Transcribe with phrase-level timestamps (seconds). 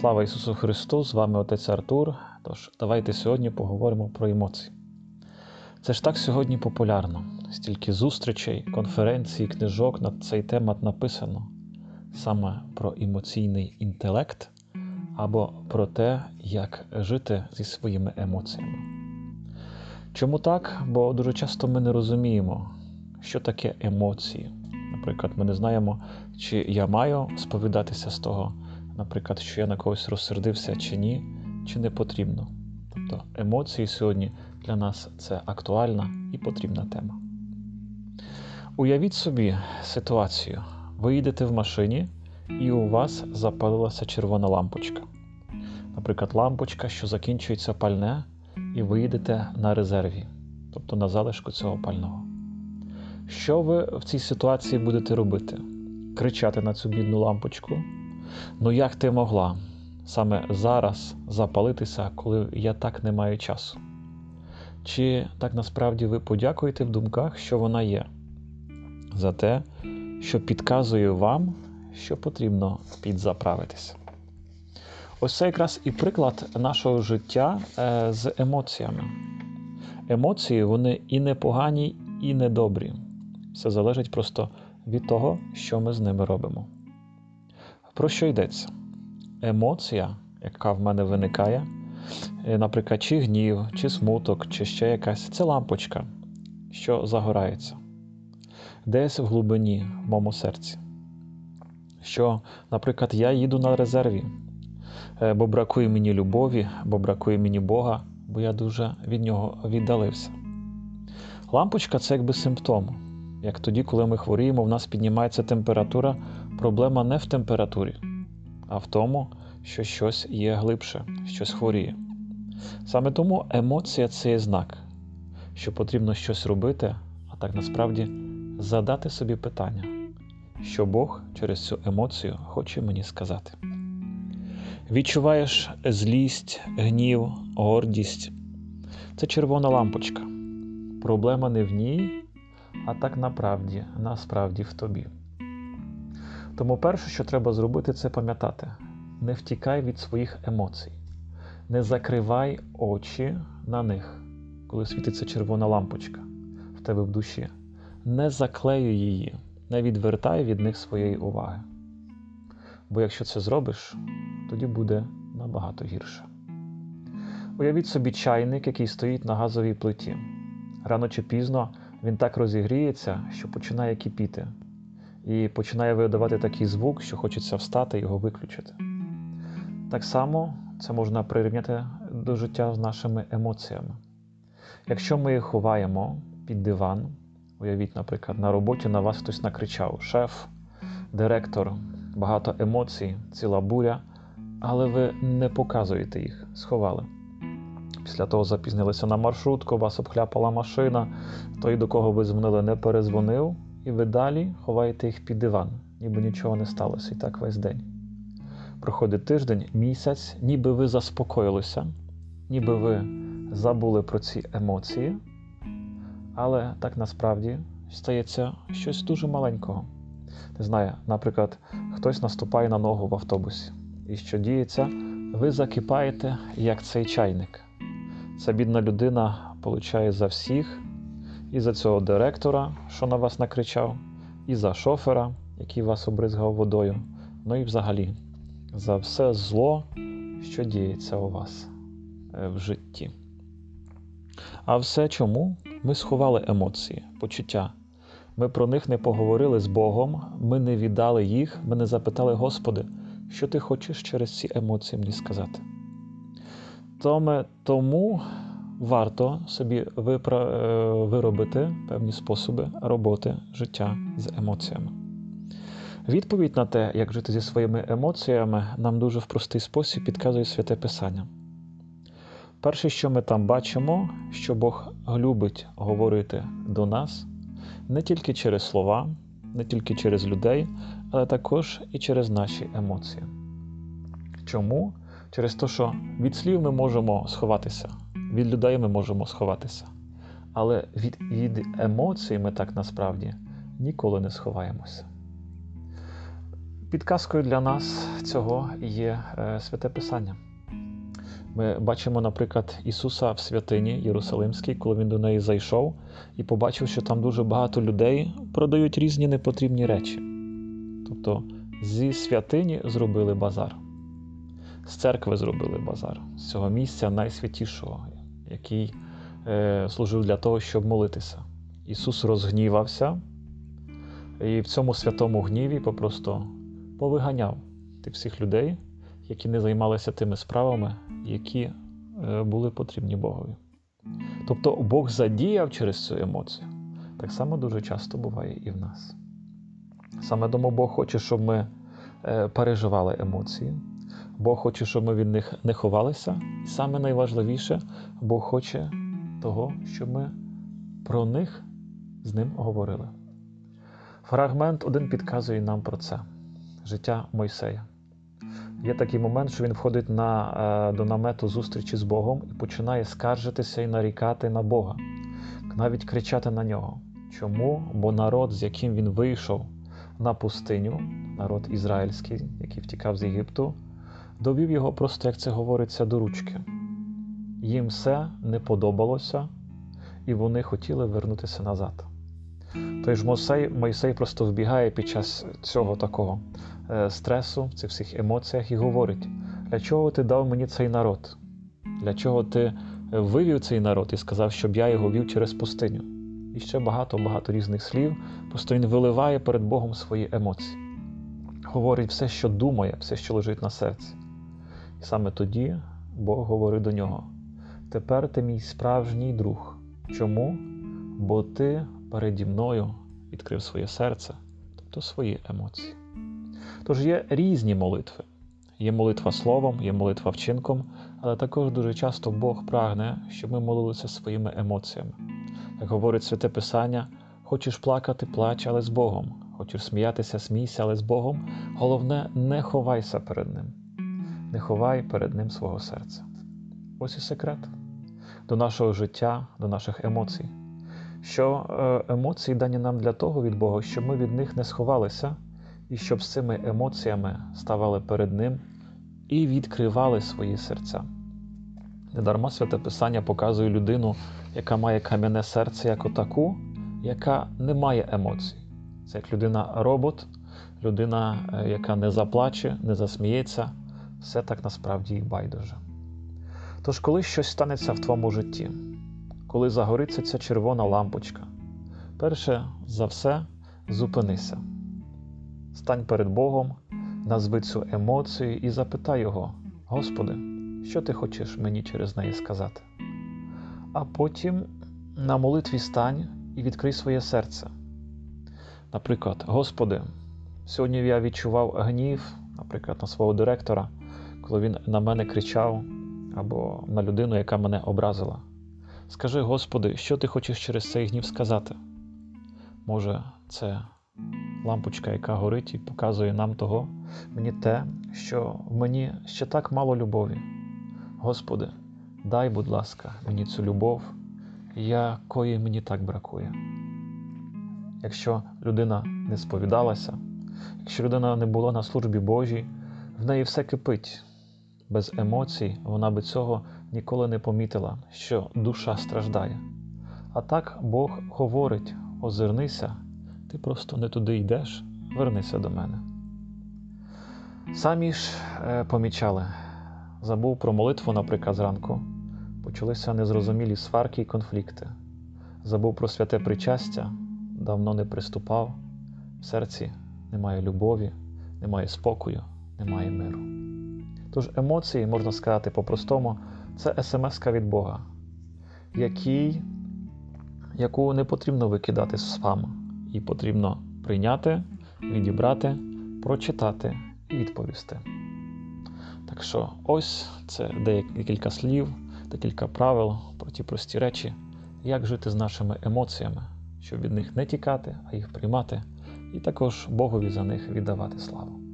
[0.00, 1.04] Слава Ісусу Христу!
[1.04, 2.14] З вами отець Артур.
[2.42, 4.72] Тож, давайте сьогодні поговоримо про емоції.
[5.82, 7.24] Це ж так сьогодні популярно.
[7.50, 11.48] Стільки зустрічей, конференцій, книжок на цей темат написано
[12.14, 14.50] саме про емоційний інтелект
[15.16, 18.78] або про те, як жити зі своїми емоціями.
[20.12, 20.82] Чому так?
[20.88, 22.70] Бо дуже часто ми не розуміємо,
[23.20, 24.50] що таке емоції.
[24.96, 26.02] Наприклад, ми не знаємо,
[26.38, 28.54] чи я маю сповідатися з того,
[29.00, 31.24] наприклад, що я на когось розсердився чи ні,
[31.66, 32.48] чи не потрібно.
[32.94, 34.32] Тобто емоції сьогодні
[34.64, 37.14] для нас це актуальна і потрібна тема.
[38.76, 40.62] Уявіть собі ситуацію:
[40.98, 42.08] ви їдете в машині,
[42.60, 45.02] і у вас запалилася червона лампочка.
[45.96, 48.24] Наприклад, лампочка, що закінчується пальне,
[48.76, 50.26] і ви їдете на резерві,
[50.72, 52.24] тобто на залишку цього пального.
[53.28, 55.58] Що ви в цій ситуації будете робити?
[56.16, 57.78] Кричати на цю бідну лампочку?
[58.60, 59.56] Ну як ти могла
[60.06, 63.78] саме зараз запалитися, коли я так не маю часу?
[64.84, 68.06] Чи так насправді ви подякуєте в думках, що вона є,
[69.14, 69.62] за те,
[70.20, 71.54] що підказує вам,
[71.94, 73.94] що потрібно підзаправитися?
[75.20, 79.04] Ось це якраз і приклад нашого життя е, з емоціями.
[80.08, 82.92] Емоції вони і не погані, і не добрі.
[83.54, 84.48] Все залежить просто
[84.86, 86.66] від того, що ми з ними робимо.
[87.94, 88.68] Про що йдеться?
[89.42, 91.66] Емоція, яка в мене виникає,
[92.46, 96.04] е, наприклад, чи гнів, чи смуток, чи ще якась це лампочка,
[96.70, 97.76] що загорається
[98.86, 100.78] десь в глибині в моєму серці.
[102.02, 104.24] Що, наприклад, я їду на резерві,
[105.22, 110.30] е, бо бракує мені любові, бо бракує мені Бога, бо я дуже від нього віддалився.
[111.52, 112.96] Лампочка це якби симптом.
[113.42, 116.16] Як тоді, коли ми хворіємо, в нас піднімається температура,
[116.60, 117.94] проблема не в температурі,
[118.68, 119.26] а в тому,
[119.64, 121.94] що щось є глибше, щось хворіє.
[122.86, 124.78] Саме тому емоція це є знак,
[125.54, 126.96] що потрібно щось робити,
[127.28, 128.08] а так насправді
[128.58, 129.84] задати собі питання,
[130.62, 133.52] що Бог через цю емоцію хоче мені сказати.
[134.90, 138.32] Відчуваєш злість, гнів, гордість
[139.16, 140.22] це червона лампочка.
[141.02, 142.10] Проблема не в ній,
[142.86, 145.06] а так направді, насправді в тобі.
[146.60, 148.66] Тому перше, що треба зробити, це пам'ятати:
[149.20, 150.92] не втікай від своїх емоцій,
[151.68, 154.20] не закривай очі на них,
[154.66, 156.20] коли світиться червона лампочка
[156.78, 157.48] в тебе в душі.
[158.04, 159.34] Не заклеюй її,
[159.70, 161.60] не відвертай від них своєї уваги.
[162.90, 163.96] Бо якщо це зробиш,
[164.50, 165.04] тоді буде
[165.34, 166.24] набагато гірше.
[167.58, 170.16] Уявіть собі чайник, який стоїть на газовій плиті.
[170.84, 171.68] Рано чи пізно
[172.02, 174.46] він так розігріється, що починає кипіти,
[175.24, 178.72] і починає видавати такий звук, що хочеться встати і його виключити.
[179.90, 183.90] Так само це можна прирівняти до життя з нашими емоціями.
[184.86, 186.16] Якщо ми їх ховаємо
[186.46, 187.06] під диван,
[187.60, 190.44] уявіть, наприклад, на роботі на вас хтось накричав: шеф,
[191.12, 191.72] директор,
[192.16, 194.00] багато емоцій, ціла буря,
[194.60, 197.04] але ви не показуєте їх, сховали.
[198.04, 201.06] Після того запізнилися на маршрутку, вас обхляпала машина,
[201.62, 205.70] той, до кого ви дзвонили, не перезвонив, і ви далі ховаєте їх під диван,
[206.00, 207.82] ніби нічого не сталося, і так весь день.
[208.80, 211.86] Проходить тиждень, місяць, ніби ви заспокоїлися,
[212.48, 213.04] ніби ви
[213.52, 215.16] забули про ці емоції,
[216.34, 217.58] але так насправді
[217.90, 219.84] стається щось дуже маленького.
[220.58, 221.58] Не знаю, наприклад,
[221.94, 223.72] хтось наступає на ногу в автобусі,
[224.08, 224.88] і що діється,
[225.34, 227.60] ви закипаєте, як цей чайник.
[228.40, 230.80] Ця бідна людина получає за всіх,
[231.52, 233.96] і за цього директора, що на вас накричав,
[234.46, 236.96] і за шофера, який вас обризгав водою,
[237.44, 238.14] ну і взагалі
[238.74, 239.84] за все зло,
[240.42, 241.68] що діється у вас
[242.54, 243.10] в житті.
[244.64, 245.56] А все чому?
[245.82, 247.72] Ми сховали емоції, почуття.
[248.36, 252.84] Ми про них не поговорили з Богом, ми не віддали їх, ми не запитали, Господи,
[253.30, 255.60] що ти хочеш через ці емоції мені сказати.
[257.64, 258.20] Тому
[258.80, 264.90] варто собі виробити певні способи роботи життя з емоціями.
[266.08, 270.76] Відповідь на те, як жити зі своїми емоціями, нам дуже в простий спосіб підказує святе
[270.76, 271.26] Писання.
[272.60, 277.26] Перше, що ми там бачимо, що Бог любить говорити до нас
[277.88, 279.08] не тільки через слова,
[279.54, 280.68] не тільки через людей,
[281.12, 283.24] але також і через наші емоції.
[284.44, 284.92] Чому?
[285.30, 287.88] Через те, що від слів ми можемо сховатися,
[288.34, 289.86] від людей ми можемо сховатися.
[290.52, 293.34] Але від, від емоцій ми так насправді
[293.78, 295.04] ніколи не сховаємося.
[296.90, 300.36] підказкою для нас цього є е, святе Писання.
[301.54, 305.94] Ми бачимо, наприклад, Ісуса в святині Єрусалимській, коли Він до неї зайшов
[306.36, 310.20] і побачив, що там дуже багато людей продають різні непотрібні речі.
[311.08, 311.42] Тобто
[311.82, 313.76] зі святині зробили базар,
[314.86, 318.06] з церкви зробили базар, з цього місця найсвятішого,
[318.50, 318.94] який
[319.46, 321.38] е, служив для того, щоб молитися.
[321.86, 323.20] Ісус розгнівався
[324.44, 326.46] і в цьому святому гніві попросту
[326.98, 327.56] повиганяв
[328.04, 328.76] тих всіх людей,
[329.28, 330.94] які не займалися тими справами,
[331.24, 333.56] які е, були потрібні Богові.
[334.48, 336.66] Тобто Бог задіяв через цю емоцію.
[337.20, 339.14] Так само дуже часто буває і в нас.
[340.22, 341.66] Саме тому Бог хоче, щоб ми
[342.24, 343.74] е, переживали емоції.
[344.40, 346.40] Бог хоче, щоб ми від них не ховалися.
[346.64, 347.80] І саме найважливіше,
[348.20, 348.90] Бог хоче
[349.42, 350.30] того, щоб ми
[351.04, 351.62] про них
[352.24, 353.08] з ним говорили.
[354.22, 356.20] Фрагмент один підказує нам про це
[356.84, 357.84] життя Мойсея.
[358.84, 360.52] Є такий момент, що він входить на,
[360.90, 364.96] е, до намету зустрічі з Богом і починає скаржитися і нарікати на Бога,
[365.76, 367.00] навіть кричати на нього.
[367.38, 367.82] Чому?
[367.94, 369.66] Бо народ, з яким він вийшов
[370.18, 371.00] на пустиню,
[371.38, 373.74] народ ізраїльський, який втікав з Єгипту,
[374.40, 376.60] довів його просто, як це говориться, до ручки.
[377.62, 379.48] Їм все не подобалося,
[380.26, 382.04] і вони хотіли вернутися назад.
[383.04, 386.40] Той ж Мойсей, Мойсей просто вбігає під час цього такого
[386.90, 389.28] е, стресу, цих всіх емоціях і говорить:
[389.70, 391.36] для чого ти дав мені цей народ?
[392.02, 392.72] Для чого ти
[393.12, 396.02] вивів цей народ і сказав, щоб я його вів через пустиню?
[396.56, 398.16] І ще багато-багато різних слів.
[398.50, 400.76] Просто він виливає перед Богом свої емоції,
[401.64, 404.14] говорить все, що думає, все, що лежить на серці.
[405.00, 405.76] Саме тоді
[406.16, 407.24] Бог говорить до нього:
[407.90, 409.76] Тепер ти мій справжній друг.
[410.18, 410.56] Чому?
[411.18, 412.94] Бо ти переді мною
[413.32, 414.34] відкрив своє серце,
[414.76, 415.94] тобто свої емоції.
[416.84, 418.24] Тож є різні молитви.
[418.78, 420.84] Є молитва словом, є молитва вчинком,
[421.20, 425.12] але також дуже часто Бог прагне, щоб ми молилися своїми емоціями.
[425.80, 427.08] Як говорить Святе Писання,
[427.42, 431.48] хочеш плакати, плач, але з Богом, хочеш сміятися, смійся, але з Богом.
[431.76, 433.72] Головне, не ховайся перед Ним,
[434.52, 436.24] не ховай перед Ним свого серця.
[436.98, 437.58] Ось і секрет
[438.48, 440.48] до нашого життя, до наших емоцій.
[441.22, 441.66] Що
[442.08, 445.36] е, емоції дані нам для того від Бога, щоб ми від них не сховалися,
[445.88, 448.60] і щоб з цими емоціями ставали перед Ним
[449.28, 451.04] і відкривали свої серця.
[452.14, 454.16] Недарма святе Писання показує людину,
[454.54, 456.56] яка має кам'яне серце як отаку,
[457.02, 458.56] яка не має емоцій.
[459.06, 460.26] Це як людина-робот,
[460.84, 463.70] людина, е, яка не заплаче, не засміється,
[464.20, 465.76] все так насправді і байдуже.
[466.82, 468.70] Тож, коли щось станеться в твоєму житті,
[469.46, 471.42] коли загориться ця червона лампочка,
[472.18, 473.46] перше за все
[473.88, 474.58] зупинися.
[475.74, 476.74] Стань перед Богом,
[477.26, 479.54] назви цю емоцію і запитай Його,
[479.86, 480.36] Господи,
[480.84, 482.80] що ти хочеш мені через неї сказати?
[483.92, 484.62] А потім
[485.16, 486.26] на молитві стань
[486.56, 487.70] і відкрий своє серце.
[488.92, 490.02] Наприклад, Господи,
[490.66, 493.88] сьогодні я відчував гнів, наприклад, на свого директора,
[494.50, 495.84] коли він на мене кричав
[496.36, 498.38] або на людину, яка мене образила.
[499.08, 501.74] Скажи, Господи, що ти хочеш через цей гнів сказати?
[502.86, 503.80] Може, це
[504.64, 506.88] лампочка, яка горить і показує нам того,
[507.34, 510.38] мені те, що в мені ще так мало любові.
[511.18, 511.68] Господи,
[512.24, 514.02] дай, будь ласка, мені цю любов,
[514.76, 516.52] якої мені так бракує.
[518.02, 520.18] Якщо людина не сповідалася,
[520.80, 522.64] якщо людина не була на службі Божій,
[523.18, 524.24] в неї все кипить.
[524.90, 529.58] Без емоцій вона би цього ніколи не помітила, що душа страждає.
[530.32, 532.96] А так Бог говорить: озирнися,
[533.50, 534.84] ти просто не туди йдеш,
[535.16, 535.98] вернися до мене.
[537.74, 538.30] Самі ж
[538.66, 539.46] е, помічали,
[540.22, 542.00] забув про молитву, наприклад, зранку,
[542.64, 544.88] почалися незрозумілі сварки і конфлікти.
[545.64, 547.12] Забув про святе причастя,
[547.50, 548.74] давно не приступав,
[549.40, 549.92] в серці
[550.32, 551.12] немає любові,
[551.60, 552.42] немає спокою,
[552.78, 553.59] немає миру.
[554.32, 556.38] Тож емоції, можна сказати по-простому,
[556.76, 558.00] це смс від Бога,
[558.94, 559.62] який,
[560.74, 562.76] яку не потрібно викидати з спам,
[563.12, 564.62] і потрібно прийняти,
[565.02, 565.76] відібрати,
[566.22, 566.96] прочитати
[567.28, 568.00] і відповісти.
[569.28, 570.70] Так що, ось це
[571.14, 571.88] декілька слів,
[572.26, 574.34] декілька правил про ті прості речі,
[574.84, 576.42] як жити з нашими емоціями,
[576.80, 578.82] щоб від них не тікати, а їх приймати,
[579.34, 581.69] і також Богові за них віддавати славу.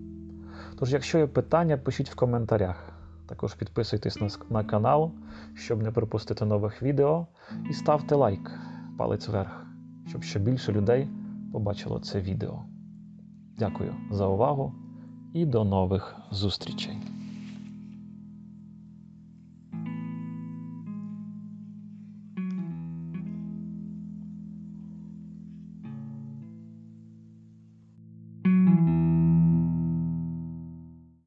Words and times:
Тож, 0.78 0.92
якщо 0.92 1.18
є 1.18 1.26
питання, 1.26 1.76
пишіть 1.76 2.11
в 2.11 2.14
коментарях. 2.14 2.92
Також 3.26 3.54
підписуйтесь 3.54 4.40
на 4.50 4.64
канал, 4.64 5.12
щоб 5.54 5.83
не 5.83 5.90
пропустити 5.90 6.45
нових 6.45 6.83
відео. 6.83 7.26
І 7.71 7.73
ставте 7.73 8.14
лайк, 8.14 8.50
палець 8.99 9.28
вверх, 9.28 9.66
щоб 10.09 10.23
ще 10.23 10.38
більше 10.38 10.73
людей 10.73 11.09
побачило 11.52 12.00
це 12.00 12.21
відео. 12.21 12.62
Дякую 13.59 13.95
за 14.11 14.26
увагу 14.26 14.75
і 15.33 15.47
до 15.47 15.64
нових 15.64 16.16
зустрічей! 16.30 17.16